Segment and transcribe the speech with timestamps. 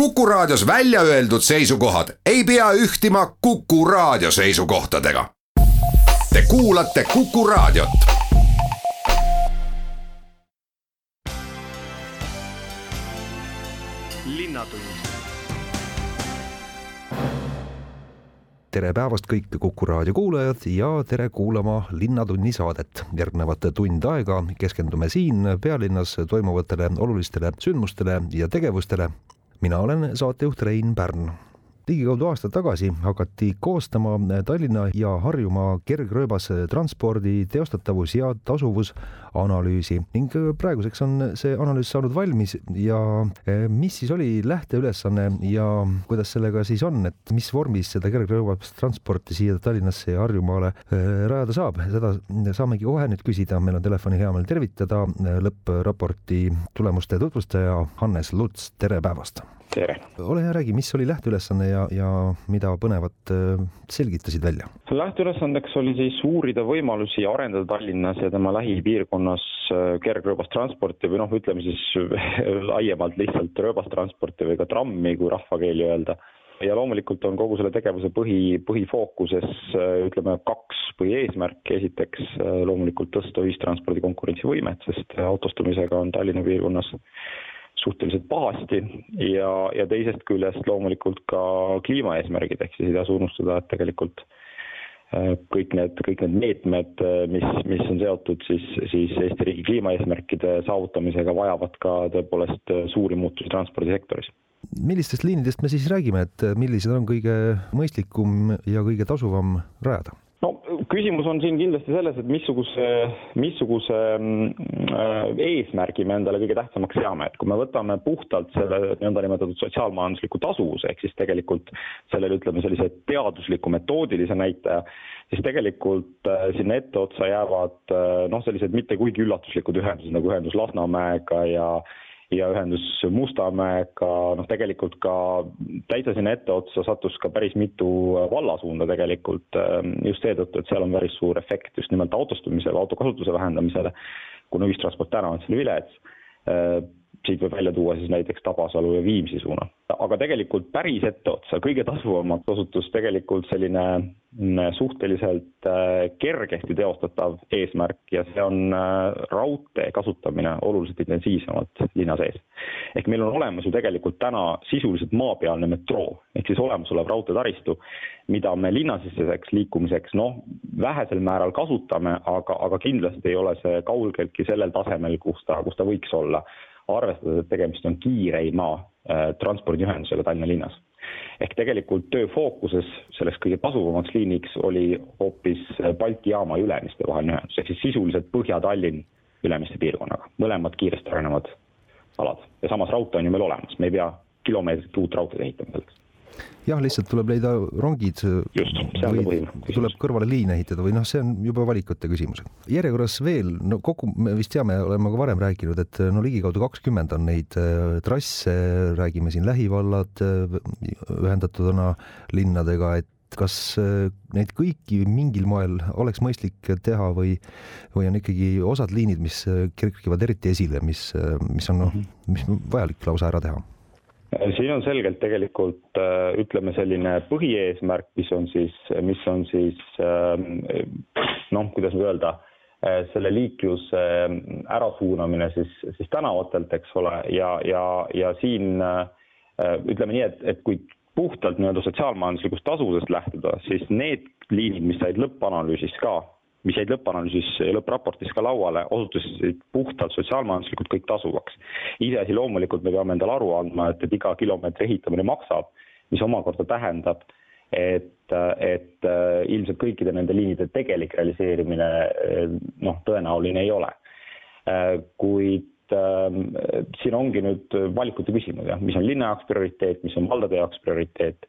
[0.00, 5.30] Kuku Raadios välja öeldud seisukohad ei pea ühtima Kuku Raadio seisukohtadega.
[6.32, 7.88] Te kuulate Kuku Raadiot.
[18.70, 23.04] tere päevast kõik Kuku raadio kuulajad ja tere kuulama Linnatunni saadet.
[23.16, 29.10] järgnevat tund aega keskendume siin pealinnas toimuvatele olulistele sündmustele ja tegevustele.
[29.60, 31.30] Mina olen saatejuht Rein Pärn.
[31.88, 38.34] Ligikaudu aasta tagasi hakati koostama Tallinna ja Harjumaa kergrööbase transpordi teostatavus ja
[39.36, 42.98] tasuvusanalüüsi ning praeguseks on see analüüs saanud valmis ja
[43.68, 45.66] mis siis oli lähteülesanne ja
[46.08, 51.56] kuidas sellega siis on, et mis vormis seda kergrööbast transporti siia Tallinnasse ja Harjumaale rajada
[51.56, 52.14] saab, seda
[52.56, 55.04] saamegi kohe nüüd küsida, meil on telefoni hea meel tervitada
[55.48, 56.46] lõppraporti
[56.76, 59.44] tulemuste tutvustaja Hannes Luts, tere päevast!
[59.76, 59.96] Tere!
[60.24, 62.10] ole hea, räägi, mis oli lähteülesanne ja, ja
[62.52, 64.68] mida põnevat äh, selgitasid välja?
[64.90, 71.64] lähteülesandeks oli siis uurida võimalusi arendada Tallinnas ja tema lähipiirkonnas äh, kergrööbastransporti või noh, ütleme
[71.66, 71.84] siis
[72.72, 76.16] laiemalt lihtsalt rööbastransporti või ka trammi, kui rahvakeeli öelda
[76.64, 83.44] ja loomulikult on kogu selle tegevuse põhi, põhifookuses äh, ütleme kaks põhieesmärki, esiteks loomulikult tõsta
[83.44, 86.88] ühistranspordi konkurentsivõimet, sest autostumisega on Tallinna piirkonnas
[87.82, 88.80] suhteliselt pahasti
[89.20, 91.42] ja, ja teisest küljest loomulikult ka
[91.86, 97.22] kliimaeesmärgid, ehk siis ei tasu unustada, et tegelikult äh, kõik need, kõik need meetmed, äh,
[97.30, 103.18] mis, mis on seotud siis, siis Eesti riigi kliimaeesmärkide saavutamisega, vajavad ka tõepoolest äh, suuri
[103.20, 104.32] muutusi transpordisektoris
[104.82, 107.34] millistest liinidest me siis räägime, et millised on kõige
[107.76, 110.16] mõistlikum ja kõige tasuvam rajada?
[110.90, 112.86] Küsimus on siin kindlasti selles, et missuguse,
[113.38, 119.58] missuguse mm, eesmärgi me endale kõige tähtsamaks seame, et kui me võtame puhtalt selle nõndanimetatud
[119.60, 121.72] sotsiaalmajandusliku tasuvuse, ehk siis tegelikult
[122.12, 124.82] sellele ütleme sellise teadusliku metoodilise näitaja,
[125.32, 130.56] siis tegelikult äh, sinna etteotsa jäävad äh, noh, sellised mitte kuigi üllatuslikud ühendused nagu ühendus
[130.58, 131.70] Lasnamäega ja
[132.34, 135.14] ja ühendus Mustamäega, noh tegelikult ka
[135.90, 137.88] täitsa sinna etteotsa sattus ka päris mitu
[138.32, 143.34] vallasuunda tegelikult ähm, just seetõttu, et seal on päris suur efekt just nimelt autostumisele, autokasutuse
[143.36, 143.94] vähendamisele,
[144.50, 146.02] kuna ühistransport täna on seal vilets
[147.26, 149.68] siit võib välja tuua siis näiteks Tabasalu ja Viimsi suuna.
[149.98, 158.12] aga tegelikult päris etteotsa kõige tasuvamaks osutus tegelikult selline mm, suhteliselt äh, kergesti teostatav eesmärk
[158.12, 162.36] ja see on äh, raudtee kasutamine oluliselt intensiivsemalt linna sees.
[162.96, 167.78] ehk meil on olemas ju tegelikult täna sisuliselt maapealne metroo, ehk siis olemasolev raudteetaristu,
[168.28, 170.40] mida me linnasiseseks liikumiseks noh,
[170.80, 175.78] vähesel määral kasutame, aga, aga kindlasti ei ole see kaugeltki sellel tasemel, kus ta, kus
[175.78, 176.42] ta võiks olla
[176.88, 180.76] arvestades, et tegemist on kiireima äh, transpordiühendusega Tallinna linnas.
[181.40, 182.86] ehk tegelikult töö fookuses
[183.18, 185.60] selleks kõige tasuvamaks liiniks oli hoopis
[185.98, 189.04] Balti jaama ja Ülemiste vaheline ühendus, ehk siis sisuliselt Põhja-Tallinn
[189.44, 191.52] Ülemiste piirkonnaga, mõlemad kiiresti arenevad
[192.18, 192.40] alad.
[192.62, 194.08] Ja samas raudtee on ju meil olemas, me ei pea
[194.48, 196.05] kilomeetrit uut raudteed ehitama selleks
[196.66, 197.52] jah, lihtsalt tuleb leida
[197.82, 198.20] rongid
[198.56, 202.42] Just, või tuleb kõrvale liin ehitada või noh, see on juba valikute küsimus.
[202.70, 207.14] järjekorras veel, no kokku me vist teame, oleme ka varem rääkinud, et no ligikaudu kakskümmend
[207.16, 208.54] on neid äh, trasse,
[208.98, 210.56] räägime siin lähivallad äh,
[211.18, 211.92] ühendatuna
[212.36, 217.36] linnadega, et kas äh, neid kõiki mingil moel oleks mõistlik teha või,
[217.94, 219.44] või on ikkagi osad liinid, mis
[219.78, 221.10] kerkivad eriti esile, mis,
[221.50, 222.36] mis on noh, mhm.
[222.36, 223.64] mis vajalik lausa ära teha?
[224.56, 228.74] Siin on selgelt tegelikult äh, ütleme, selline põhieesmärk, mis on siis,
[229.04, 230.60] mis on siis ähm,
[231.54, 232.36] noh, kuidas nüüd öelda,
[232.84, 234.40] äh, selle liikluse ähm,
[234.72, 239.06] ärasuunamine siis, siis tänavatelt, eks ole, ja, ja, ja siin äh,
[239.88, 240.80] ütleme nii, et, et kui
[241.16, 246.18] puhtalt nii-öelda sotsiaalmajanduslikust tasuvusest lähtuda, siis need liinid, mis said lõppanalüüsis ka
[246.66, 251.54] mis jäid lõppanalüüsis lõppraportis ka lauale, osutusid puhtalt sotsiaalmajanduslikult kõik tasuvaks.
[252.00, 255.70] iseasi loomulikult me peame endale aru andma, et, et iga kilomeetri ehitamine maksab,
[256.10, 257.22] mis omakorda tähendab,
[257.72, 258.12] et,
[258.62, 262.44] et äh, ilmselt kõikide nende liinide tegelik realiseerimine äh,
[262.82, 263.90] noh, tõenäoline ei ole.
[264.66, 266.54] Äh, kuid ähm,
[267.02, 270.82] siin ongi nüüd valikute küsimus jah, mis on linna jaoks prioriteet, mis on valdade jaoks
[270.82, 271.46] prioriteet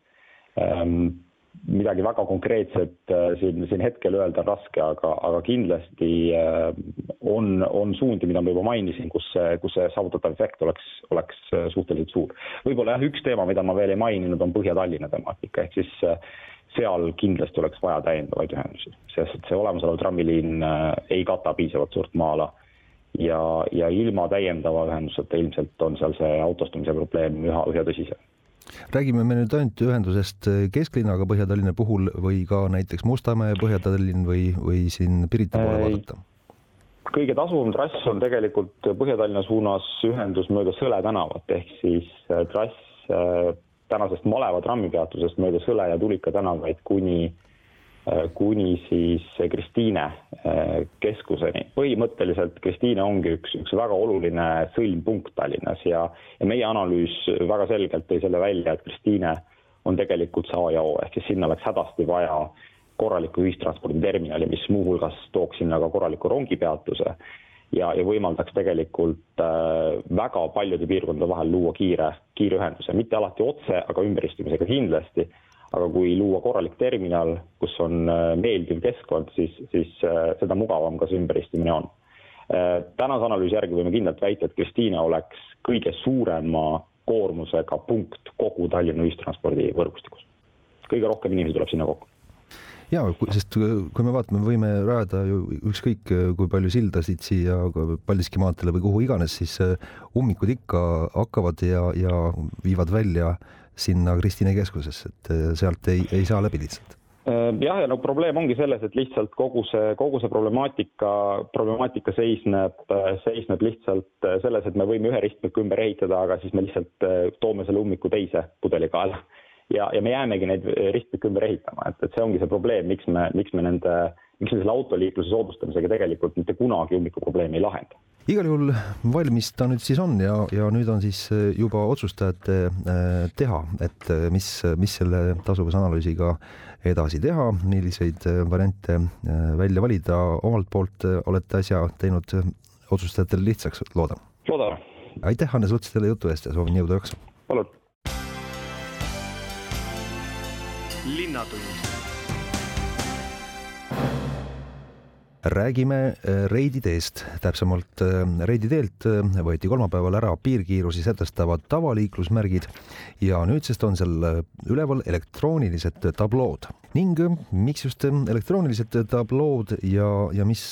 [0.61, 1.25] ähm,
[1.65, 6.69] midagi väga konkreetset äh, siin, siin hetkel öelda on raske, aga, aga kindlasti äh,
[7.21, 11.39] on, on suundi, mida ma juba mainisin, kus see, kus see saavutatav efekt oleks, oleks
[11.54, 12.36] äh, suhteliselt suur.
[12.68, 15.92] võib-olla jah, üks teema, mida ma veel ei maininud, on Põhja-Tallinna temaatika, ehk siis
[16.75, 20.63] seal kindlasti oleks vaja täiendavaid ühendusi, sest see olemasolev trammiliin
[21.13, 22.51] ei kata piisavalt suurt maa-ala
[23.18, 23.39] ja,
[23.71, 28.19] ja ilma täiendava ühenduseta ilmselt on seal see autostumise probleem üha, üha tõsisem
[28.95, 34.87] räägime me nüüd ainult ühendusest kesklinnaga Põhja-Tallinna puhul või ka näiteks Mustamäe, Põhja-Tallinn või, või
[34.93, 36.19] siin Pirita poole vaadata?
[37.13, 43.09] kõige tasuvam trass on tegelikult Põhja-Tallinna suunas ühendus mööda Sõle tänavat ehk siis äh, trass
[43.11, 43.53] äh,
[43.91, 47.46] tänasest Maleva trammipeatusest mööda Sõle ja Tulika tänavaid kuni, äh,
[48.33, 50.06] kuni siis Kristiine
[51.04, 51.65] keskuseni.
[51.75, 54.45] põhimõtteliselt Kristiine ongi üks, üks väga oluline
[54.77, 56.06] sõlmpunkt Tallinnas ja,
[56.39, 57.18] ja meie analüüs
[57.50, 59.33] väga selgelt tõi selle välja, et Kristiine
[59.86, 62.39] on tegelikult see A ja O ehk siis sinna oleks hädasti vaja
[62.98, 67.12] korralikku ühistransporditerminali, mis muuhulgas tooks sinna ka korraliku rongipeatuse
[67.75, 73.45] ja, ja võimaldaks tegelikult äh, väga paljude piirkondade vahel luua kiire, kiire ühenduse, mitte alati
[73.45, 75.27] otse, aga ümberistumisega kindlasti.
[75.75, 80.99] Aga kui luua korralik terminal, kus on äh, meeldiv keskkond, siis, siis äh, seda mugavam
[80.99, 81.89] ka see ümberistumine on
[82.47, 82.83] äh,.
[82.99, 89.07] tänase analüüsi järgi võime kindlalt väita, et Kristiine oleks kõige suurema koormusega punkt kogu Tallinna
[89.07, 90.23] ühistranspordi võrgustikus.
[90.87, 92.07] kõige rohkem inimesi tuleb sinna kokku
[92.91, 93.03] ja
[93.35, 96.07] sest kui me vaatame, võime rajada ju ükskõik
[96.39, 97.57] kui palju sildasid siia
[98.07, 99.75] Paldiski maanteele või kuhu iganes, siis äh,
[100.15, 100.81] ummikud ikka
[101.11, 102.31] hakkavad ja, ja
[102.63, 103.35] viivad välja
[103.77, 106.97] sinna Kristiine keskusesse, et äh, sealt ei, ei saa läbi lihtsalt?
[107.27, 111.12] Äh, jah, ja no probleem ongi selles, et lihtsalt kogu see, kogu see problemaatika,
[111.56, 112.79] problemaatika seisneb,
[113.25, 117.09] seisneb lihtsalt selles, et me võime ühe ristmiku ümber ehitada, aga siis me lihtsalt
[117.44, 119.21] toome selle ummiku teise pudelikaela
[119.74, 123.07] ja, ja me jäämegi neid ristmikke ümber ehitama, et, et see ongi see probleem, miks
[123.12, 123.95] me, miks me nende,
[124.41, 128.71] miks me selle autoliikluse soodustamisega tegelikult mitte kunagi ummikuprobleemi ei lahenda igal juhul
[129.13, 134.09] valmis ta nüüd siis on ja, ja nüüd on siis juba otsustajate äh, teha, et
[134.12, 136.33] äh, mis, mis selle tasuvusanalüüsiga
[136.88, 139.00] edasi teha, milliseid äh, variante
[139.59, 142.35] välja valida, omalt poolt olete asja teinud
[142.91, 144.19] otsustajatele lihtsaks, loodan.
[144.47, 144.83] loodame.
[145.23, 147.19] aitäh, Hannes Luts, selle jutu eest ja soovin jõudu jaksu.
[147.47, 147.71] palun
[151.07, 151.96] linnatund
[155.43, 162.67] räägime äh, Reidi teest, täpsemalt äh, Reidi teelt äh, võeti kolmapäeval ära piirkiirusi sätestavad tavaliiklusmärgid
[163.21, 167.19] ja nüüdsest on seal üleval elektroonilised tablood ning
[167.51, 170.63] miks just elektroonilised tablood ja, ja mis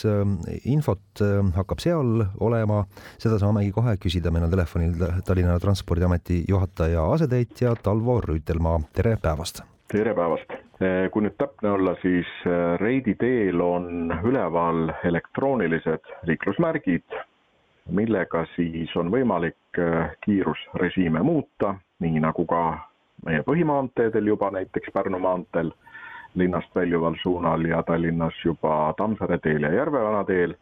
[0.66, 1.22] infot
[1.56, 2.82] hakkab seal olema,
[3.22, 4.96] seda saamegi kohe küsida, meil on telefonil
[5.28, 9.62] Tallinna Transpordiameti juhataja asetäitja Talvo Rüütelmaa, tere päevast!
[9.92, 10.65] tere päevast!
[10.82, 17.16] Eh, kui nüüd täpne olla, siis eh, Reidi teel on üleval elektroonilised liiklusmärgid,
[17.96, 22.62] millega siis on võimalik eh, kiirusrežiime muuta, nii nagu ka
[23.24, 25.72] meie põhimaanteedel juba, näiteks Pärnu maanteel
[26.36, 30.58] linnast väljuval suunal ja Tallinnas juba Tammsaare teel ja Järvevana teel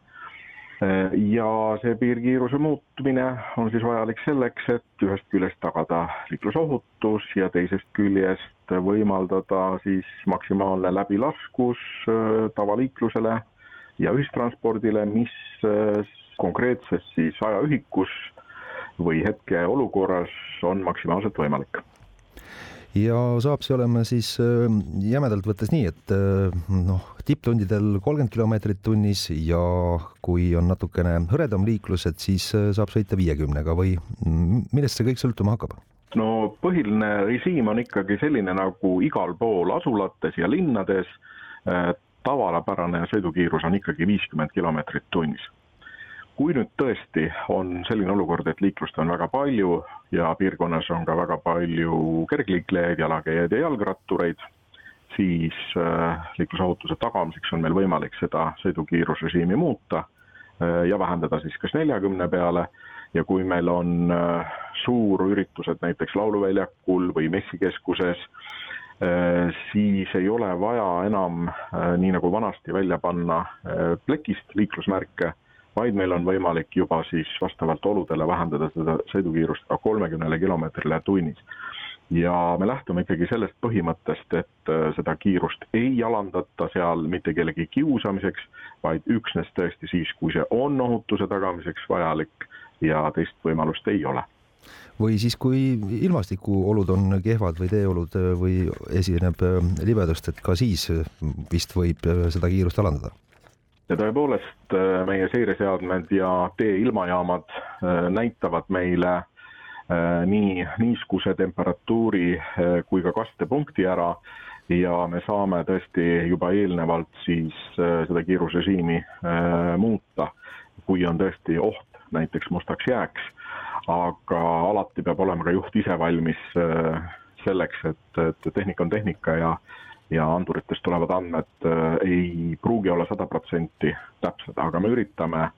[1.34, 1.48] ja
[1.82, 3.26] see piirkiiruse muutmine
[3.58, 10.94] on siis vajalik selleks, et ühest küljest tagada liiklusohutus ja teisest küljest võimaldada siis maksimaalne
[10.94, 13.40] läbilaskus äh, tavaliiklusele
[14.00, 15.34] ja ühistranspordile, mis
[15.68, 16.04] äh,
[16.42, 18.12] konkreetses siis ajaühikus
[19.00, 20.34] või hetkeolukorras
[20.64, 21.84] on maksimaalselt võimalik
[22.98, 24.68] ja saab see olema siis äh,
[25.04, 29.62] jämedalt võttes nii, et äh, noh, tipptundidel kolmkümmend kilomeetrit tunnis ja
[30.24, 33.96] kui on natukene hõredam liiklus, et siis äh, saab sõita viiekümnega või
[34.26, 35.76] millest see kõik sõltuma hakkab?
[36.20, 41.10] no põhiline režiim on ikkagi selline nagu igal pool asulates ja linnades.
[42.24, 45.42] tavapärane sõidukiirus on ikkagi viiskümmend kilomeetrit tunnis
[46.38, 49.78] kui nüüd tõesti on selline olukord, et liiklust on väga palju
[50.14, 54.42] ja piirkonnas on ka väga palju kergliiklejaid, jalakäijaid ja jalgrattureid,
[55.16, 61.76] siis äh, liiklusohutuse tagamiseks on meil võimalik seda sõidukiirusrežiimi muuta äh, ja vähendada siis kas
[61.78, 62.68] neljakümne peale.
[63.14, 68.18] Ja kui meil on äh, suurüritused näiteks Lauluväljakul või messikeskuses,
[69.74, 71.50] siis ei ole vaja enam
[72.00, 73.42] nii nagu vanasti välja panna
[74.06, 75.34] plekist liiklusmärke
[75.76, 81.40] vaid meil on võimalik juba siis vastavalt oludele vähendada seda sõidukiirust ka kolmekümnele kilomeetrile tunnis.
[82.12, 87.66] ja me lähtume ikkagi sellest põhimõttest, et äh, seda kiirust ei alandata seal mitte kellegi
[87.72, 88.44] kiusamiseks,
[88.84, 92.48] vaid üksnes tõesti siis, kui see on ohutuse tagamiseks vajalik
[92.82, 94.24] ja teist võimalust ei ole
[95.00, 95.74] või siis, kui
[96.06, 98.56] ilmastikuolud on kehvad või teeolud äh, või
[98.92, 100.92] esineb äh, libedust, et ka siis
[101.52, 103.16] vist võib seda kiirust alandada
[103.90, 112.38] ja tõepoolest äh, meie seireseadmed ja tee-ilmajaamad äh, näitavad meile äh, nii niiskuse, temperatuuri
[112.88, 114.14] kui ka kastepunkti ära
[114.72, 119.02] ja me saame tõesti juba eelnevalt siis seda kiirusrežiimi
[119.78, 120.30] muuta,
[120.88, 123.26] kui on tõesti oht näiteks mustaks jääks.
[123.92, 126.40] aga alati peab olema ka juht ise valmis
[127.44, 129.58] selleks, et, et tehnika on tehnika ja
[130.10, 131.68] ja anduritest tulevad andmed
[132.06, 135.50] ei pruugi olla sada protsenti täpsed, aga me üritame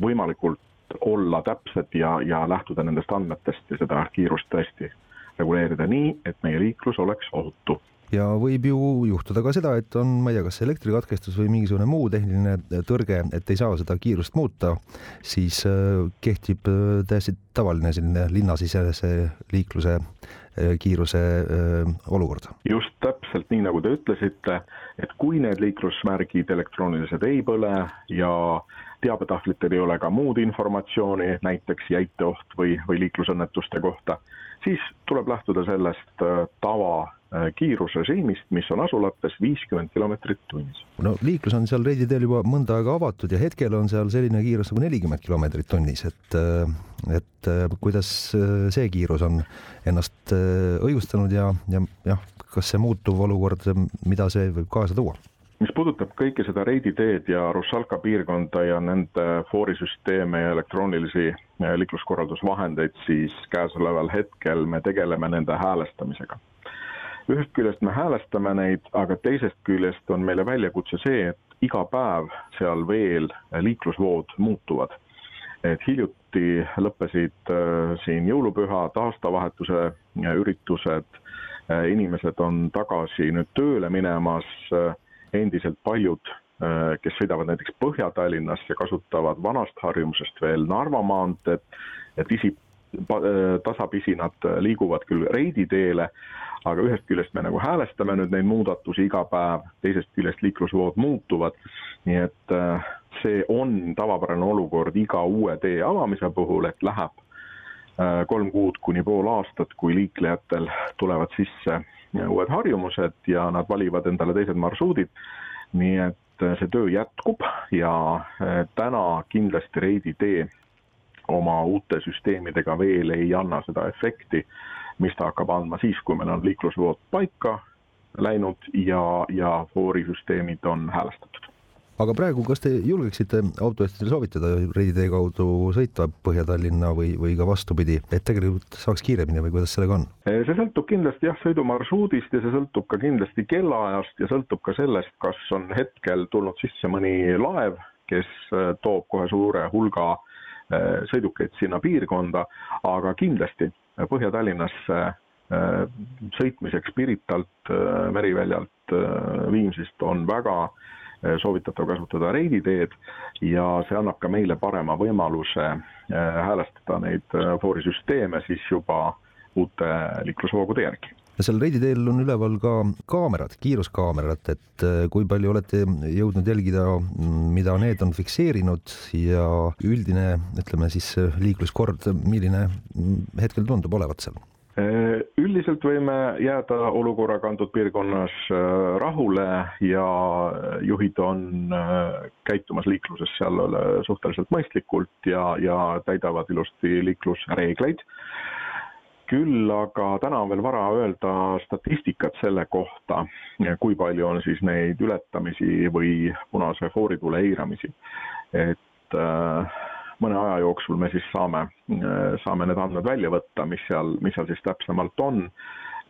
[0.00, 0.60] võimalikult
[1.00, 4.90] olla täpsed ja, ja lähtuda nendest andmetest ja seda kiirust tõesti
[5.38, 7.80] reguleerida nii, et meie liiklus oleks ohutu
[8.14, 8.78] ja võib ju
[9.10, 13.22] juhtuda ka seda, et on, ma ei tea, kas elektrikatkestus või mingisugune muu tehniline tõrge,
[13.36, 14.74] et ei saa seda kiirust muuta,
[15.22, 19.12] siis äh, kehtib äh, täiesti tavaline selline linnasisese
[19.52, 21.22] liikluse äh, kiiruse
[22.10, 22.50] olukord.
[22.68, 24.60] just täpselt nii, nagu te ütlesite,
[24.98, 27.74] et kui need liiklusmärgid elektroonilised ei põle
[28.10, 28.32] ja
[29.04, 34.18] teabetahvlitel ei ole ka muud informatsiooni, näiteks jäiteoht või, või liiklusõnnetuste kohta,
[34.64, 36.26] siis tuleb lähtuda sellest
[36.60, 40.78] tava Äh, kiirusrežiimist, mis on asulates viiskümmend kilomeetrit tunnis.
[41.04, 44.40] no liiklus on seal Reidi teel juba mõnda aega avatud ja hetkel on seal selline
[44.46, 46.72] kiirus nagu nelikümmend kilomeetrit tunnis, et äh,
[47.18, 49.42] et äh, kuidas see kiirus on
[49.84, 53.68] ennast õigustanud ja, ja jah, kas see muutuv olukord,
[54.08, 55.12] mida see võib kaasa tuua?
[55.60, 61.32] Mis puudutab kõike seda Reidi teed ja Russalka piirkonda ja nende foorisüsteeme ja elektroonilisi
[61.76, 66.38] liikluskorraldusvahendeid, siis käesoleval hetkel me tegeleme nende häälestamisega
[67.28, 72.30] ühest küljest me häälestame neid, aga teisest küljest on meile väljakutse see, et iga päev
[72.56, 73.28] seal veel
[73.66, 74.94] liiklusvood muutuvad.
[75.64, 81.18] et hiljuti lõppesid äh, siin jõulupüha, aastavahetuse äh, üritused,
[81.68, 84.46] inimesed on tagasi nüüd tööle minemas,
[85.32, 86.30] endiselt paljud,
[87.02, 91.62] kes sõidavad näiteks Põhja-Tallinnas ja kasutavad vanast harjumusest veel Narva maanteed,
[92.18, 92.50] et isi,
[93.64, 96.08] tasapisi nad liiguvad küll Reidi teele,
[96.64, 101.56] aga ühest küljest me nagu häälestame nüüd neid muudatusi iga päev, teisest küljest liiklusvood muutuvad,
[102.08, 102.90] nii et äh,
[103.22, 107.14] see on tavapärane olukord iga uue tee avamise puhul, et läheb
[108.00, 110.68] äh, kolm kuud kuni pool aastat, kui liiklejatel
[110.98, 111.82] tulevad sisse
[112.28, 115.10] uued harjumused ja nad valivad endale teised marsruudid,
[115.72, 117.92] nii et äh, see töö jätkub ja
[118.74, 120.48] täna kindlasti Reidi tee
[121.28, 124.46] oma uute süsteemidega veel ei anna seda efekti,
[124.98, 127.58] mis ta hakkab andma siis, kui meil on liiklusvood paika
[128.18, 131.47] läinud ja, ja foorisüsteemid on häälestatud
[132.02, 137.46] aga praegu, kas te julgeksite autojuhtidele soovitada Reidi tee kaudu sõita Põhja-Tallinna või, või ka
[137.48, 140.06] vastupidi, et tegelikult saaks kiiremini või kuidas sellega on?
[140.28, 145.14] see sõltub kindlasti jah, sõidumarsruudist ja see sõltub ka kindlasti kellaajast ja sõltub ka sellest,
[145.24, 147.78] kas on hetkel tulnud sisse mõni laev,
[148.10, 152.46] kes äh, toob kohe suure hulga äh, sõidukeid sinna piirkonda,
[152.86, 154.98] aga kindlasti Põhja-Tallinnasse
[156.36, 157.70] sõitmiseks Piritalt,
[158.12, 158.92] Meriväljalt,
[159.50, 160.68] Viimsist on väga
[161.42, 162.94] soovitatav kasutada Reidi teed
[163.42, 165.70] ja see annab ka meile parema võimaluse
[166.08, 169.16] häälestada neid foorisüsteeme siis juba
[169.58, 169.88] uute
[170.28, 172.72] liiklusvoogude järgi seal Reidi teel on üleval ka
[173.10, 176.84] kaamerad, kiiruskaamerad, et kui palju olete jõudnud jälgida,
[177.54, 179.46] mida need on fikseerinud ja
[179.86, 182.66] üldine, ütleme siis liikluskord, milline
[183.38, 184.38] hetkel tundub olevat seal?
[184.78, 188.34] Üldiselt võime jääda olukorraga antud piirkonnas
[189.02, 189.46] rahule
[189.82, 190.04] ja
[190.86, 191.74] juhid on
[192.46, 193.58] käitumas liikluses seal
[194.06, 198.06] suhteliselt mõistlikult ja, ja täidavad ilusti liiklusreegleid
[199.28, 201.32] küll aga täna on veel vara öelda
[201.66, 203.24] statistikat selle kohta,
[203.80, 207.92] kui palju on siis neid ületamisi või punase fooritule eiramisi.
[208.52, 209.80] et äh,
[210.22, 214.34] mõne aja jooksul me siis saame, äh, saame need andmed välja võtta, mis seal, mis
[214.36, 215.44] seal siis täpsemalt on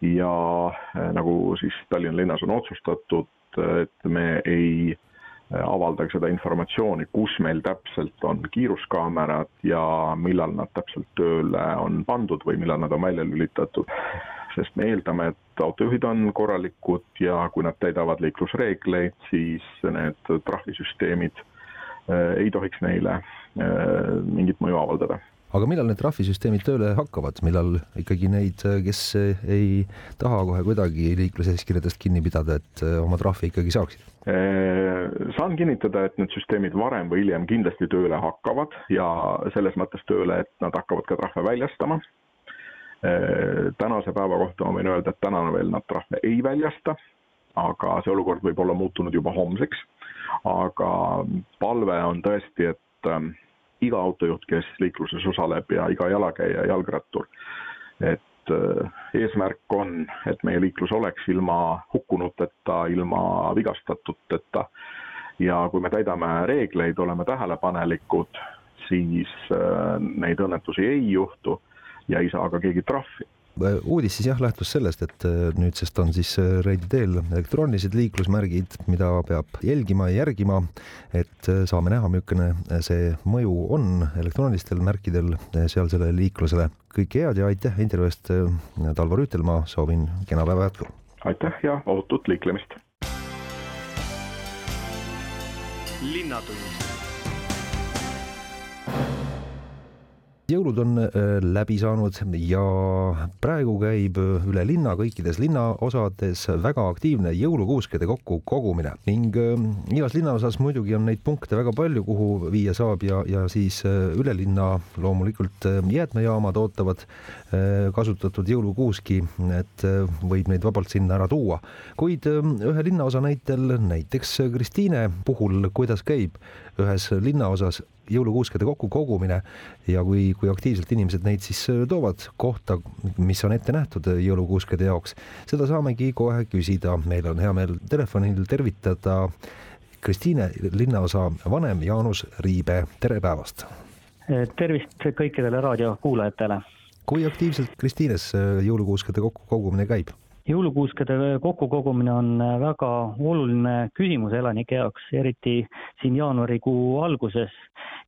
[0.05, 0.33] ja
[0.69, 3.29] äh, nagu siis Tallinna linnas on otsustatud,
[3.83, 4.97] et me ei
[5.49, 9.81] avaldage seda informatsiooni, kus meil täpselt on kiiruskaamerad ja
[10.21, 13.89] millal nad täpselt tööle on pandud või millal nad on välja lülitatud.
[14.55, 21.41] sest me eeldame, et autojuhid on korralikud ja kui nad täidavad liiklusreegleid, siis need trahvisüsteemid
[21.41, 21.58] äh,
[22.11, 25.21] ei tohiks neile äh, mingit mõju avaldada
[25.57, 29.01] aga millal need trahvisüsteemid tööle hakkavad, millal ikkagi neid, kes
[29.49, 29.87] ei
[30.21, 34.05] taha kohe kuidagi liikluseeskirjadest kinni pidada, et äh, oma trahvi ikkagi saaksid?
[34.29, 39.09] Äh, saan kinnitada, et need süsteemid varem või hiljem kindlasti tööle hakkavad ja
[39.57, 42.01] selles mõttes tööle, et nad hakkavad ka trahve väljastama.
[43.07, 46.99] Äh, tänase päeva kohta ma võin öelda, et täna veel nad trahve ei väljasta,
[47.59, 49.81] aga see olukord võib olla muutunud juba homseks.
[50.45, 50.93] Aga
[51.61, 53.33] palve on tõesti, et ähm,
[53.81, 57.29] iga autojuht, kes liikluses osaleb ja iga jalakäija, jalgrattur.
[58.01, 64.69] et äh, eesmärk on, et meie liiklus oleks ilma hukkunuteta, ilma vigastatuteta
[65.39, 68.39] ja kui me täidame reegleid, oleme tähelepanelikud,
[68.89, 69.31] siis
[70.01, 71.61] neid õnnetusi ei juhtu
[72.09, 73.38] ja ei saa ka keegi trahvi Äh,
[73.85, 78.79] uudis siis jah lähtus sellest, et äh, nüüdsest on siis äh, Reidi teel elektroonilised liiklusmärgid,
[78.91, 80.63] mida peab jälgima ja järgima,
[81.17, 83.89] et saame näha, milline see mõju on
[84.21, 85.35] elektroonilistel märkidel
[85.67, 86.69] sealsele liiklusele.
[86.95, 88.31] kõike head ja aitäh intervjuu eest,
[88.97, 90.91] Talvo Rüütelmaa, soovin kena päeva jätku!
[91.25, 92.79] aitäh ja ootut liiklemist!
[96.03, 97.08] linnatund
[100.49, 101.11] jõulud on äh,
[101.45, 102.61] läbi saanud ja
[103.45, 109.61] praegu käib äh, üle linna kõikides linnaosades väga aktiivne jõulukuuskede kokkukogumine ning äh,
[109.93, 114.33] igas linnaosas muidugi on neid punkte väga palju, kuhu viia saab ja, ja siis üle
[114.39, 117.05] linna loomulikult jäätmejaamad ootavad
[117.95, 119.19] kasutatud jõulukuuski,
[119.57, 119.85] et
[120.29, 121.61] võib neid vabalt sinna ära tuua.
[121.97, 126.37] kuid ühe linnaosa näitel, näiteks Kristiine puhul, kuidas käib
[126.81, 129.41] ühes linnaosas jõulukuuskede kokkukogumine
[129.89, 132.79] ja kui, kui aktiivselt inimesed neid siis äh, toovad kohta,
[133.19, 135.17] mis on ette nähtud äh, jõulukuuskede jaoks,
[135.51, 136.97] seda saamegi kohe küsida.
[137.07, 139.29] meil on hea meel telefonil tervitada
[140.01, 143.67] Kristiine linnaosa vanem Jaanus Riibe, tere päevast!
[144.57, 146.61] tervist kõikidele raadiokuulajatele!
[147.09, 150.13] kui aktiivselt Kristiines äh, jõulukuuskede kokkukogumine käib?
[150.49, 152.31] Jõulukuuskede kokkukogumine on
[152.63, 152.91] väga
[153.21, 155.61] oluline küsimus elanike jaoks, eriti
[156.01, 157.53] siin jaanuarikuu alguses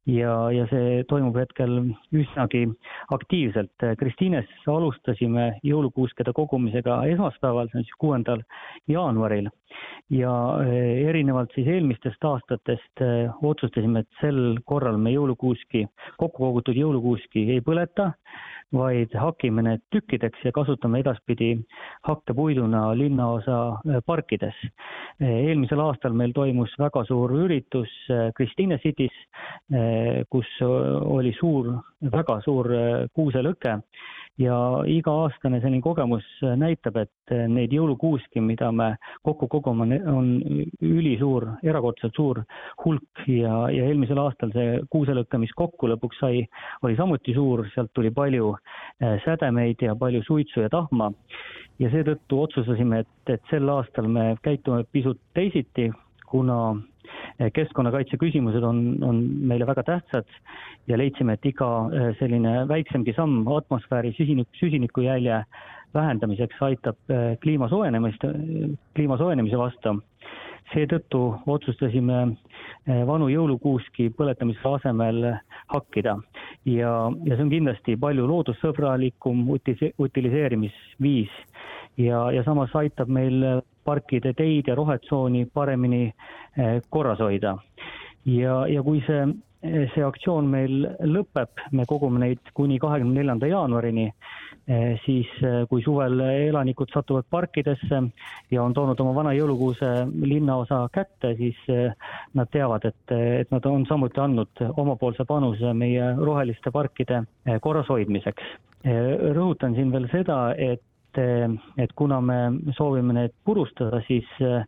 [0.08, 1.78] ja, ja see toimub hetkel
[2.16, 2.66] üsnagi
[3.16, 3.86] aktiivselt.
[4.00, 8.44] Kristiines alustasime jõulukuuskede kogumisega esmaspäeval, see on siis kuuendal
[8.88, 9.50] jaanuaril
[10.10, 10.32] ja
[10.64, 15.86] eh, erinevalt siis eelmistest aastatest eh, otsustasime, et sel korral me jõulukuuski,
[16.18, 18.12] kokku kogutud jõulukuuski ei põleta
[18.74, 21.56] vaid hakime need tükkideks ja kasutame edaspidi
[22.06, 24.54] hakkepuiduna linnaosa äh, parkides.
[25.20, 27.90] Eelmisel aastal meil toimus väga suur üritus
[28.36, 29.16] Kristiine City's,
[30.32, 31.74] kus oli suur,
[32.14, 32.70] väga suur
[33.12, 33.74] kuuselõke
[34.40, 34.56] ja
[34.88, 36.26] iga-aastane selline kogemus
[36.58, 38.94] näitab, et neid jõulukuuski, mida me
[39.26, 40.30] kokku kogume, on
[40.84, 42.42] ülisuur, erakordselt suur
[42.84, 46.44] hulk ja, ja eelmisel aastal see kuuselõkke, mis kokku lõpuks sai,
[46.86, 51.12] oli samuti suur, sealt tuli palju eh, sädemeid ja palju suitsu ja tahma.
[51.80, 55.88] ja seetõttu otsustasime, et, et sel aastal me käitume pisut teisiti,
[56.30, 56.60] kuna
[57.54, 60.28] keskkonnakaitse küsimused on, on meile väga tähtsad
[60.88, 65.42] ja leidsime, et iga eh, selline väiksemgi samm atmosfääri süsinik, süsinikujälje
[65.94, 68.24] vähendamiseks aitab eh, kliima soojenemist,
[68.96, 70.00] kliima soojenemise vastu.
[70.70, 72.16] seetõttu otsustasime
[72.86, 75.24] eh, vanu jõulukuuski põletamise asemel
[75.72, 76.14] hakkida
[76.64, 76.92] ja,
[77.26, 79.48] ja see on kindlasti palju loodussõbralikum
[79.98, 81.32] utiliseerimisviis
[81.98, 87.56] ja, ja samas aitab meil parkide teid ja rohetsooni paremini eh, korras hoida.
[88.26, 89.22] ja, ja kui see,
[89.94, 94.06] see aktsioon meil lõpeb, me kogume neid kuni kahekümne neljanda jaanuarini,
[94.68, 98.02] eh, siis eh, kui suvel elanikud satuvad parkidesse
[98.50, 101.58] ja on toonud oma vana jõulukuuse linnaosa kätte, siis
[102.34, 107.24] nad teavad, et, et nad on samuti andnud omapoolse panuse meie roheliste parkide
[107.60, 108.58] korrashoidmiseks.
[109.36, 110.80] rõhutan siin veel seda, et
[111.18, 112.34] et kuna me
[112.76, 114.64] soovime need purustada, siis eh,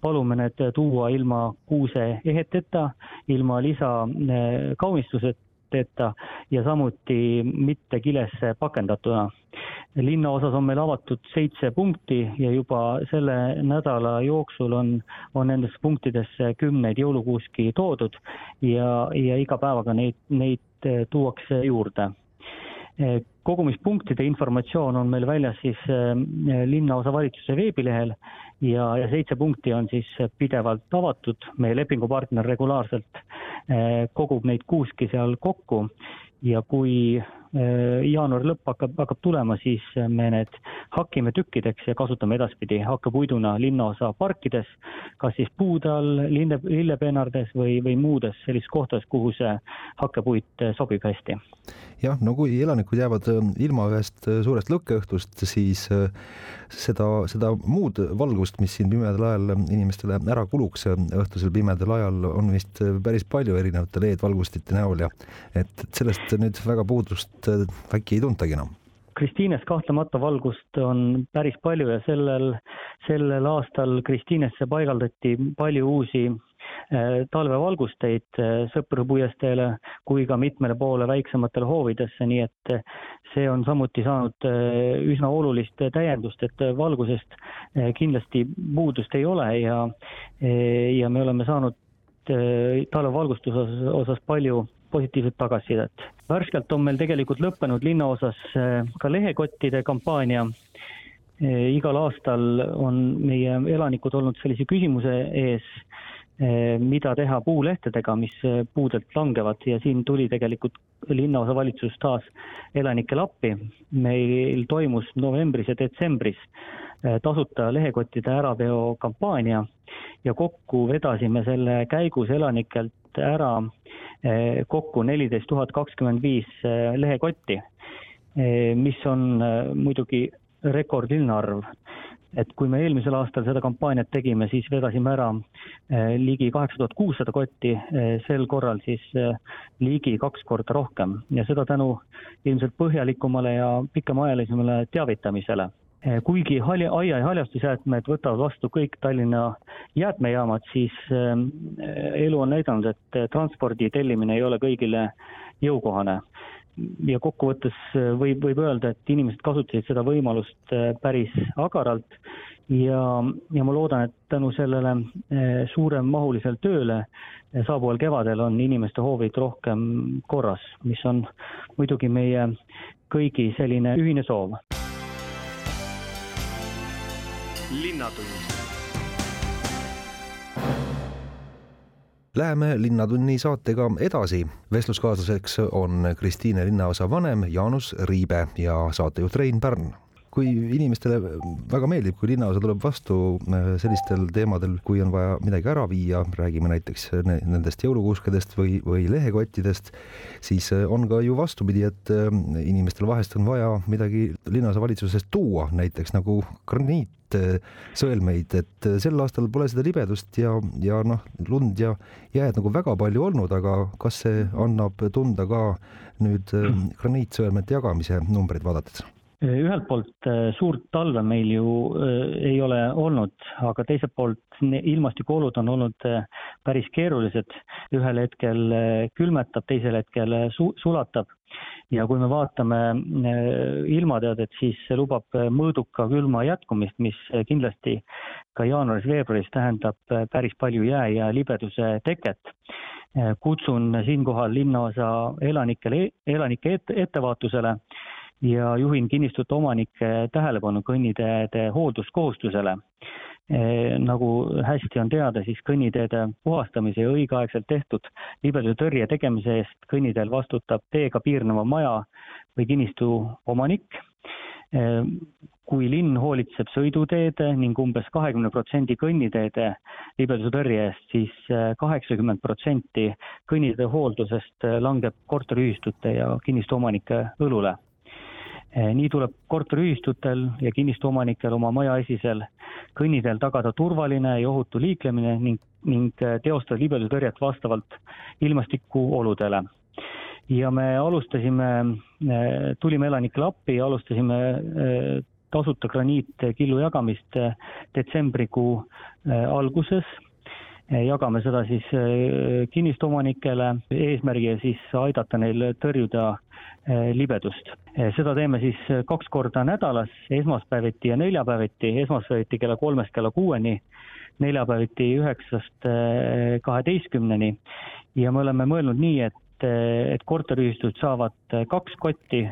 [0.00, 2.90] palume need tuua ilma kuuse eheteta,
[3.28, 6.14] ilma lisakaunistuseta eh,
[6.50, 9.30] ja samuti mitte kilesse pakendatuna.
[9.96, 15.02] linnaosas on meil avatud seitse punkti ja juba selle nädala jooksul on,
[15.34, 18.16] on nendesse punktidesse kümneid jõulukuuski toodud
[18.62, 22.10] ja, ja iga päevaga neid, neid eh, tuuakse juurde
[23.50, 26.14] kogumispunktide informatsioon on meil väljas siis äh,
[26.70, 28.14] linnaosavalitsuse veebilehel
[28.64, 30.08] ja, ja seitse punkti on siis
[30.38, 35.86] pidevalt avatud, meie lepingupartner regulaarselt äh, kogub neid kuuski seal kokku
[36.46, 37.20] ja kui
[37.52, 40.58] jaanuari lõpp hakkab, hakkab tulema, siis me need
[40.94, 44.68] hakime tükkideks ja kasutame edaspidi hakkepuiduna linnaosa parkides,
[45.18, 49.56] kas siis puude all, linde, lillepeenardes või, või muudes sellistes kohtades, kuhu see
[49.98, 51.40] hakkepuit sobib hästi.
[52.02, 55.88] jah, no kui elanikud jäävad äh, ilma ühest äh, suurest lõkkeõhtust, siis
[56.70, 62.52] seda, seda muud valgust, mis siin pimedal ajal inimestele ära kuluks õhtusel pimedal ajal, on
[62.54, 65.10] vist päris palju erinevate LED-valgustite näol ja
[65.58, 68.76] et sellest nüüd väga puudust valgust äkki ei tuntagi enam?
[69.20, 72.54] Kristiines kahtlemata valgust on päris palju ja sellel,
[73.08, 79.74] sellel aastal Kristiinesse paigaldati palju uusi äh, talvevalgusteid äh, Sõpru puiesteele
[80.08, 82.96] kui ka mitmele poole väiksematele hoovidesse, nii et äh,
[83.34, 84.48] see on samuti saanud
[85.12, 87.36] üsna olulist täiendust, et valgusest
[87.98, 89.84] kindlasti puudust ei ole ja,
[90.40, 91.76] ja me oleme saanud
[92.90, 96.06] talvevalgustuse osas palju positiivset tagasisidet.
[96.28, 98.36] värskelt on meil tegelikult lõppenud linnaosas
[99.00, 100.46] ka lehekottide kampaania.
[101.40, 105.64] igal aastal on meie elanikud olnud sellise küsimuse ees
[106.40, 110.78] Eh, mida teha puulehtedega, mis eh, puudelt langevad ja siin tuli tegelikult
[111.12, 112.24] linnaosavalitsus taas
[112.74, 113.50] elanikele appi.
[113.90, 116.89] meil toimus novembris ja detsembris eh,
[117.22, 119.64] tasuta lehekottide äraveo kampaania
[120.24, 123.54] ja kokku vedasime selle käigus elanikelt ära
[124.68, 126.48] kokku neliteist tuhat kakskümmend viis
[126.96, 127.56] lehekotti,
[128.76, 129.40] mis on
[129.74, 130.26] muidugi
[130.64, 131.64] rekordiline arv.
[132.38, 136.94] Et kui me eelmisel aastal seda kampaaniat tegime, siis vedasime ära eh, ligi kaheksa tuhat
[136.94, 139.34] kuussada kotti, eh, sel korral siis eh,
[139.82, 141.16] ligi kaks korda rohkem.
[141.34, 141.96] Ja seda tänu
[142.46, 145.66] ilmselt põhjalikumale ja pikemaajalisemale teavitamisele
[146.24, 149.54] kuigi halja, aia- ja haljastusjäätmed võtavad vastu kõik Tallinna
[149.94, 150.92] jäätmejaamad, siis
[152.14, 155.10] elu on näidanud, et transpordi tellimine ei ole kõigile
[155.60, 156.20] jõukohane
[157.06, 162.18] ja kokkuvõttes võib, võib öelda, et inimesed kasutasid seda võimalust päris agaralt
[162.70, 163.02] ja,
[163.52, 164.94] ja ma loodan, et tänu sellele
[165.74, 167.02] suuremahulisele tööle
[167.66, 169.82] saabuval kevadel on inimeste hoovid rohkem
[170.30, 171.24] korras, mis on
[171.76, 172.48] muidugi meie
[173.10, 174.60] kõigi selline ühine soov.
[177.70, 178.26] Linnatund
[182.36, 184.46] Läheme Linnatunni saatega edasi.
[184.72, 189.94] vestluskaaslaseks on Kristiine linnaosa vanem Jaanus Riibe ja saatejuht Rein Pärn
[190.34, 191.18] kui inimestele
[191.70, 193.16] väga meeldib, kui linnaosa tuleb vastu
[193.50, 199.08] äh, sellistel teemadel, kui on vaja midagi ära viia, räägime näiteks nendest jõulukuuskedest või, või
[199.10, 199.90] lehekottidest,
[200.46, 202.30] siis äh, on ka ju vastupidi, et äh,
[202.62, 206.40] inimestel vahest on vaja midagi linnaosa valitsusest tuua, näiteks nagu
[206.70, 207.10] graniit
[207.94, 211.92] sõelmeid, et sel aastal pole seda libedust ja, ja noh, lund ja
[212.34, 215.62] jääd nagu väga palju olnud, aga kas see annab tunda ka
[216.26, 216.50] nüüd
[216.98, 219.06] graniitsõelmete jagamise numbreid vaadates?
[219.40, 223.32] Ühelt poolt äh, suurt talve meil ju äh, ei ole olnud,
[223.64, 226.08] aga teiselt poolt ilmastikuolud on olnud
[226.64, 227.48] päris keerulised.
[227.96, 228.74] ühel hetkel
[229.16, 231.30] külmetab, teisel hetkel su-, sulatab
[231.90, 232.80] ja kui me vaatame
[233.88, 237.16] ilmateadet, siis see lubab mõõduka külma jätkumist, mis
[237.48, 237.96] kindlasti
[238.54, 239.96] ka jaanuaris-veebruaris tähendab
[240.30, 242.38] päris palju jää ja libeduse teket.
[243.40, 247.74] kutsun siinkohal linnaosa elanikele, elanike ettevaatusele
[248.42, 252.76] ja juhin kinnistute omanike tähelepanu kõnniteede hoolduskohustusele.
[253.50, 254.28] Eh, nagu
[254.62, 258.06] hästi on teada, siis kõnniteede puhastamise ja õigeaegselt tehtud
[258.46, 261.96] libedustõrje tegemise eest kõnniteel vastutab teega piirneva maja
[262.56, 263.10] või kinnistu
[263.50, 263.98] omanik.
[264.70, 265.02] Eh,
[265.70, 269.74] kui linn hoolitseb sõiduteede ning umbes kahekümne protsendi kõnniteede
[270.18, 273.10] libedustõrje eest, siis eh, kaheksakümmend protsenti
[273.50, 277.74] kõnniteede hooldusest langeb korteriühistute ja kinnistu omanike õlule
[278.76, 282.44] nii tuleb korteriühistutel ja kinnistuomanikel oma maja esisel
[282.98, 285.58] kõnniteel tagada turvaline ja ohutu liiklemine ning,
[285.90, 287.98] ning eh, teostada libedustõrjet vastavalt
[288.40, 289.62] ilmastikuoludele.
[290.50, 291.68] ja me alustasime,
[292.30, 294.38] eh, tulime elanikele appi ja alustasime
[295.50, 297.36] tasuta graniitkillu jagamist
[297.94, 298.84] detsembrikuu
[299.50, 300.04] alguses
[300.90, 301.86] jagame seda siis
[302.74, 306.24] kinnistuomanikele eesmärgiga siis aidata neil tõrjuda
[306.88, 307.66] Eh, libedust.
[307.92, 313.74] Eh, seda teeme siis kaks korda nädalas, esmaspäeviti ja neljapäeviti, esmaspäeviti kella kolmest kella kuueni,
[314.40, 315.86] neljapäeviti üheksast
[316.64, 317.50] kaheteistkümneni
[318.16, 322.46] ja me oleme mõelnud nii, et, et korteriühistud saavad kaks kotti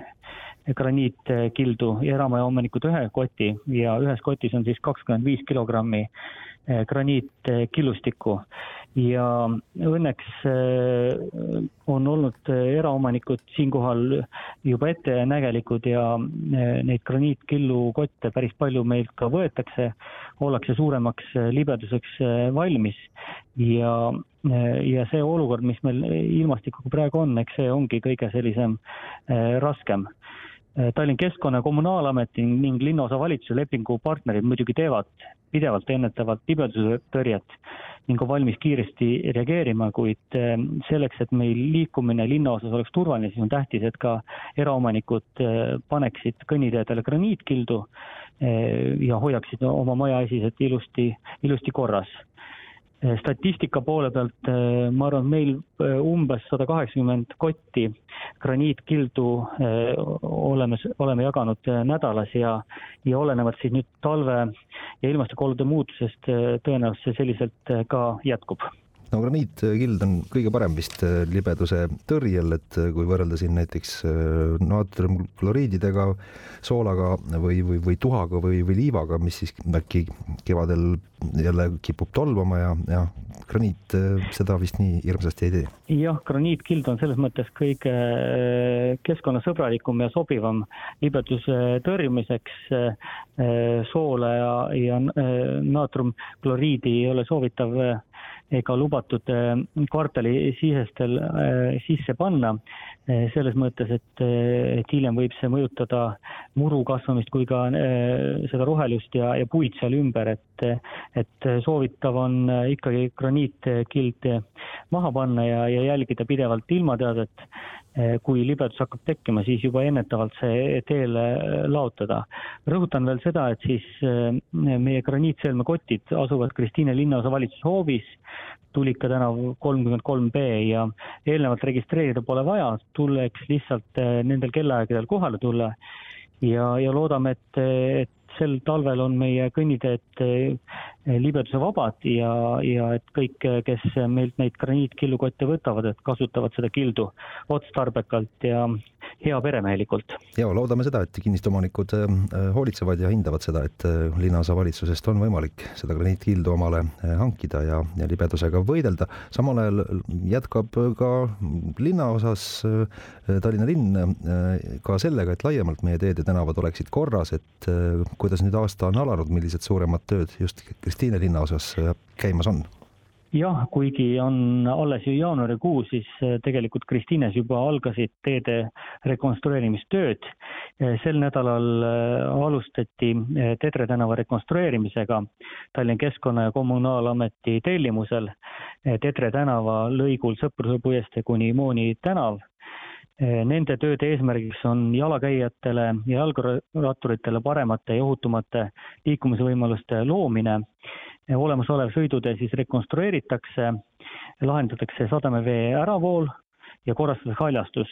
[0.76, 6.04] graniitkildu ja eramaja omanikud ühe koti ja ühes kotis on siis kakskümmend viis kilogrammi
[6.88, 8.34] graniitkillustikku
[8.98, 9.24] ja
[9.88, 14.22] õnneks äh, on olnud äh, eraomanikud siinkohal
[14.66, 19.92] juba ettenägelikud ja neid graniitkillukotte päris palju meilt ka võetakse,
[20.40, 22.18] ollakse suuremaks libeduseks
[22.54, 22.98] valmis.
[23.58, 24.12] Ja,
[24.86, 28.76] ja see olukord, mis meil ilmastikuga praegu on, eks see ongi kõige sellisem
[29.64, 30.06] raskem.
[30.94, 35.10] Tallinn Keskkonna- ja Kommunaalameti ning linnaosavalitsuse lepingupartnerid muidugi teevad
[35.52, 37.58] pidevalt ennetavat libedustõrjet
[38.08, 43.44] ning on valmis kiiresti reageerima, kuid ehm, selleks, et meil liikumine linnaosas oleks turvaline, siis
[43.44, 44.18] on tähtis, et ka
[44.56, 47.82] eraomanikud ehm, paneksid kõnniteedele graniitkildu
[48.40, 51.10] ehm, ja hoiaksid oma maja esised ilusti,
[51.44, 52.08] ilusti korras.
[52.08, 52.27] Eh,
[53.20, 55.52] statistika poole pealt eh, ma arvan, et meil
[55.84, 57.86] eh, umbes sada kaheksakümmend kotti
[58.42, 59.26] graniitkildu
[60.22, 62.56] oleme, oleme jaganud nädalas ja,
[63.06, 64.40] ja olenevalt siis nüüd talve
[65.02, 66.26] ja ilmastikuolude muutusest
[66.66, 68.66] tõenäoliselt see selliselt ka jätkub
[69.12, 73.94] no graniitkild on kõige parem vist äh, libeduse tõrjel, et äh, kui võrrelda siin näiteks
[74.08, 76.10] äh, naatriumkloriididega,
[76.64, 80.04] soolaga või, või, või tuhaga või, või liivaga, mis siis äkki
[80.44, 80.98] kevadel
[81.38, 83.06] jälle kipub tolmama ja, ja
[83.48, 83.94] graniit
[84.34, 85.68] seda vist nii hirmsasti ei tee.
[86.02, 87.94] jah, graniitkild on selles mõttes kõige
[89.06, 90.64] keskkonnasõbralikum ja sobivam
[91.02, 92.58] libeduse tõrjumiseks.
[93.92, 95.00] soola ja, ja
[95.62, 97.74] naatriumkloriidi ei ole soovitav
[98.50, 99.56] ega lubatud äh,
[99.92, 102.54] kvartalisisestel äh, sisse panna,
[103.08, 106.02] äh, selles mõttes, et, et hiljem võib see mõjutada
[106.58, 107.66] muru kasvamist kui ka
[108.50, 110.64] seda rohelust ja, ja puid seal ümber, et,
[111.18, 114.28] et soovitav on ikkagi graniitkild
[114.94, 117.44] maha panna ja, ja jälgida pidevalt ilmateadet.
[117.44, 117.77] Eh,
[118.22, 121.24] kui libedus hakkab tekkima, siis juba ennetavalt see teele
[121.66, 122.22] laotada.
[122.68, 128.06] rõhutan veel seda, et siis eh, meie graniitselmekotid asuvad Kristiine linnaosa valitsuse hoovis,
[128.72, 130.84] Tulika tänav kolmkümmend kolm B ja
[131.26, 135.72] eelnevalt registreerida pole vaja, tuleks lihtsalt eh, nendel kellaaegadel kohale tulla.
[136.44, 140.22] Ja, ja loodame, et, et sel talvel on meie kõnniteed
[141.16, 142.32] libedusevabad ja,
[142.64, 147.08] ja et kõik, kes meilt neid graniitkillukotte võtavad, et kasutavad seda kildu
[147.54, 148.66] otstarbekalt ja
[149.24, 150.14] hea peremehelikult.
[150.38, 152.06] ja loodame seda, et kinnistuomanikud äh,
[152.54, 156.84] hoolitsevad ja hindavad seda, et äh, linnaosa valitsusest on võimalik seda graniitkildu omale
[157.18, 159.08] hankida ja, ja libedusega võidelda.
[159.34, 159.84] samal ajal
[160.28, 161.10] jätkab ka
[161.80, 162.44] linnaosas
[163.28, 164.14] Tallinna linn
[164.84, 167.68] ka sellega, et laiemalt meie teed ja tänavad oleksid korras, et
[168.20, 170.62] kuidas nüüd aasta on alanud, millised suuremad tööd just
[170.98, 171.76] Kristiine linnaosas
[172.18, 172.64] käimas on?
[173.32, 178.56] jah, kuigi on alles ju jaanuarikuu, siis äh, tegelikult Kristiines juba algasid teede
[179.06, 180.26] rekonstrueerimistööd.
[180.26, 183.12] Äh, sel nädalal äh, alustati
[183.62, 185.22] Tedre tänava rekonstrueerimisega
[185.72, 188.32] Tallinna Keskkonna- ja Kommunaalameti tellimusel
[188.82, 192.42] Tedre tänava lõigul Sõpruse puiestee kuni Mooni tänav
[193.18, 198.68] Nende tööde eesmärgiks on jalakäijatele ja jalgratturitele paremate ja ohutumate
[199.08, 200.60] liikumisvõimaluste loomine
[201.34, 203.72] olemasolev sõidutee siis rekonstrueeritakse,
[204.46, 206.28] lahendatakse sademevee äravool
[206.86, 207.90] ja korrastatakse haljastus.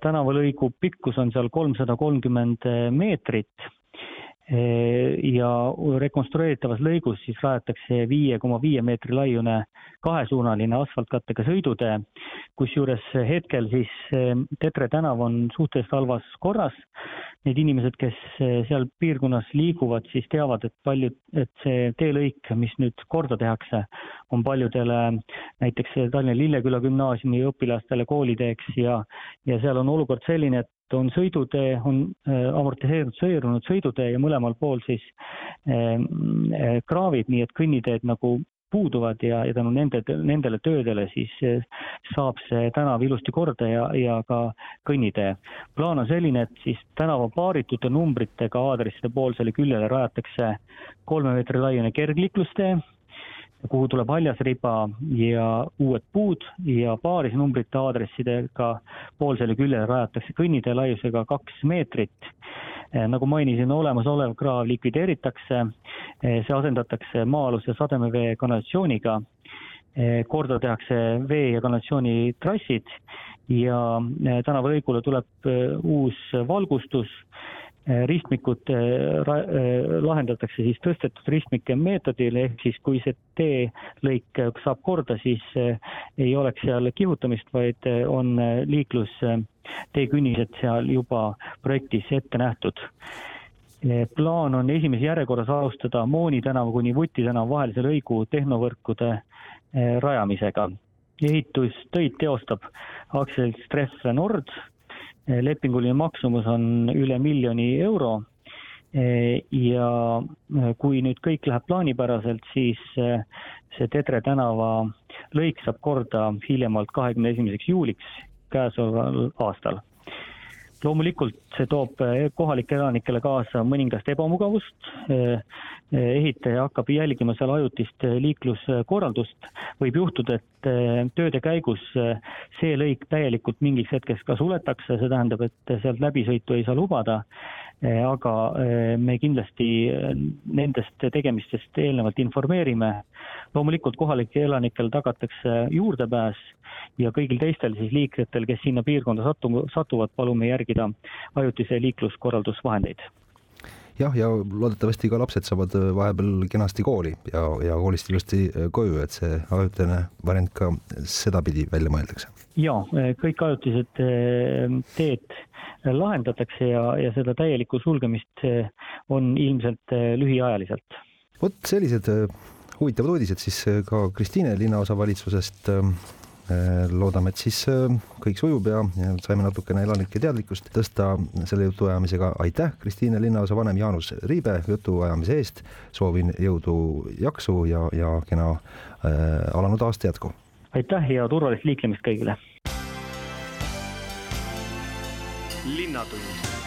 [0.00, 3.68] tänavalõigu pikkus on seal kolmsada kolmkümmend meetrit
[4.44, 5.50] ja
[6.00, 9.62] rekonstrueeritavas lõigus siis rajatakse viie koma viie meetri laiune
[10.04, 11.94] kahesuunaline asfaltkattega sõidutee,
[12.60, 13.92] kusjuures hetkel siis
[14.60, 16.76] Tetre tänav on suhteliselt halvas korras.
[17.44, 18.16] Need inimesed, kes
[18.68, 23.82] seal piirkonnas liiguvad, siis teavad, et paljud, et see teelõik, mis nüüd korda tehakse,
[24.32, 25.00] on paljudele
[25.60, 29.02] näiteks Tallinna Lilleküla gümnaasiumi õpilastele kooliteeks ja,
[29.48, 34.82] ja seal on olukord selline, et on sõidutee, on eh, amortiseerunud sõidutee ja mõlemal pool
[34.86, 35.04] siis
[35.68, 38.36] äh, kraavid, nii et kõnniteed nagu
[38.74, 41.30] puuduvad ja, ja tänu nende, nendele töödele siis
[42.10, 44.38] saab see tänav ilusti korda ja, ja ka
[44.88, 45.36] kõnnitee.
[45.78, 50.56] plaan on selline, et siis tänava paaritute numbritega aadresside poolsele küljele rajatakse
[51.06, 52.74] kolme meetri laiune kergliiklustee,
[53.70, 54.74] kuhu tuleb haljasriba
[55.16, 55.48] ja
[55.80, 58.68] uued puud ja paarisnumbrite aadressidega
[59.18, 62.30] poolsele küljele rajatakse kõnnitee laiusega kaks meetrit.
[62.94, 65.64] Eh, nagu mainisin, olemasolev kraav likvideeritakse,
[66.22, 69.20] eh, see asendatakse maa-aluse sademevee kanalisatsiooniga,
[69.96, 72.86] eh, korda tehakse vee ja kanalisatsiooni trassid
[73.48, 74.00] ja
[74.46, 75.26] tänavalõigule tuleb
[75.82, 76.16] uus
[76.48, 77.10] valgustus
[77.86, 78.76] ristmikud eh,
[79.20, 86.32] eh, lahendatakse siis tõstetud ristmike meetodil, ehk siis kui see teelõik saab korda, siis ei
[86.36, 88.38] oleks seal kihutamist, vaid on
[88.70, 89.12] liiklus
[89.92, 92.80] teekünnised seal juba projektis ette nähtud.
[94.16, 99.18] plaan on esimeses järjekorras alustada Mooni tänava kuni Vuti tänava vahelise lõigu tehnovõrkude
[100.00, 100.70] rajamisega.
[101.22, 102.62] ehitustöid teostab
[103.12, 104.73] aktsiaselts Treff Nord Eh,
[105.26, 108.22] lepinguline maksumus on üle miljoni euro.
[108.94, 109.88] Eh, ja
[110.22, 114.86] eh, kui nüüd kõik läheb plaanipäraselt, siis see Tedre tänava
[115.34, 118.14] lõik saab korda hiljemalt kahekümne esimeseks juuliks
[118.54, 119.80] käesoleval aastal
[120.84, 125.40] loomulikult see toob eh, kohalikele elanikele kaasa mõningast ebamugavust, eh,
[125.94, 129.50] eh, ehitaja hakkab jälgima seal ajutist liikluskorraldust,
[129.82, 135.74] võib juhtuda, et tööde käigus see lõik täielikult mingiks hetkeks ka suletakse, see tähendab, et
[135.82, 137.18] sealt läbisõitu ei saa lubada,
[137.84, 138.32] aga
[138.96, 139.66] me kindlasti
[140.56, 142.92] nendest tegemistest eelnevalt informeerime.
[143.54, 146.38] loomulikult kohalikele elanikele tagatakse juurdepääs
[146.98, 150.88] ja kõigil teistel siis liiklejatel, kes sinna piirkonda satu-, satuvad, palume järgida
[151.36, 153.04] ajutise liikluskorraldusvahendeid
[153.98, 159.14] jah, ja loodetavasti ka lapsed saavad vahepeal kenasti kooli ja, ja koolist ilusti koju, et
[159.14, 160.70] see ajutine variant ka
[161.06, 162.30] sedapidi välja mõeldakse.
[162.56, 162.76] ja
[163.22, 164.02] kõik ajutised
[164.96, 165.38] teed
[165.92, 168.44] lahendatakse ja, ja seda täielikku sulgemist
[169.12, 171.00] on ilmselt lühiajaliselt.
[171.42, 172.08] vot sellised
[172.80, 175.68] huvitavad uudised siis ka Kristiine linnaosavalitsusest
[176.92, 177.62] loodame, et siis
[178.20, 181.14] kõik sujub ja, ja saime natukene elanike teadlikkust tõsta
[181.48, 182.34] selle jutuajamisega.
[182.38, 185.62] aitäh, Kristiine linnaosa vanem Jaanus Riibe jutuajamise eest.
[185.92, 190.32] soovin jõudu, jaksu ja, ja kena äh, alanud aasta jätku.
[190.74, 192.36] aitäh ja turvalist liiklemist kõigile.
[195.66, 196.63] Linnatund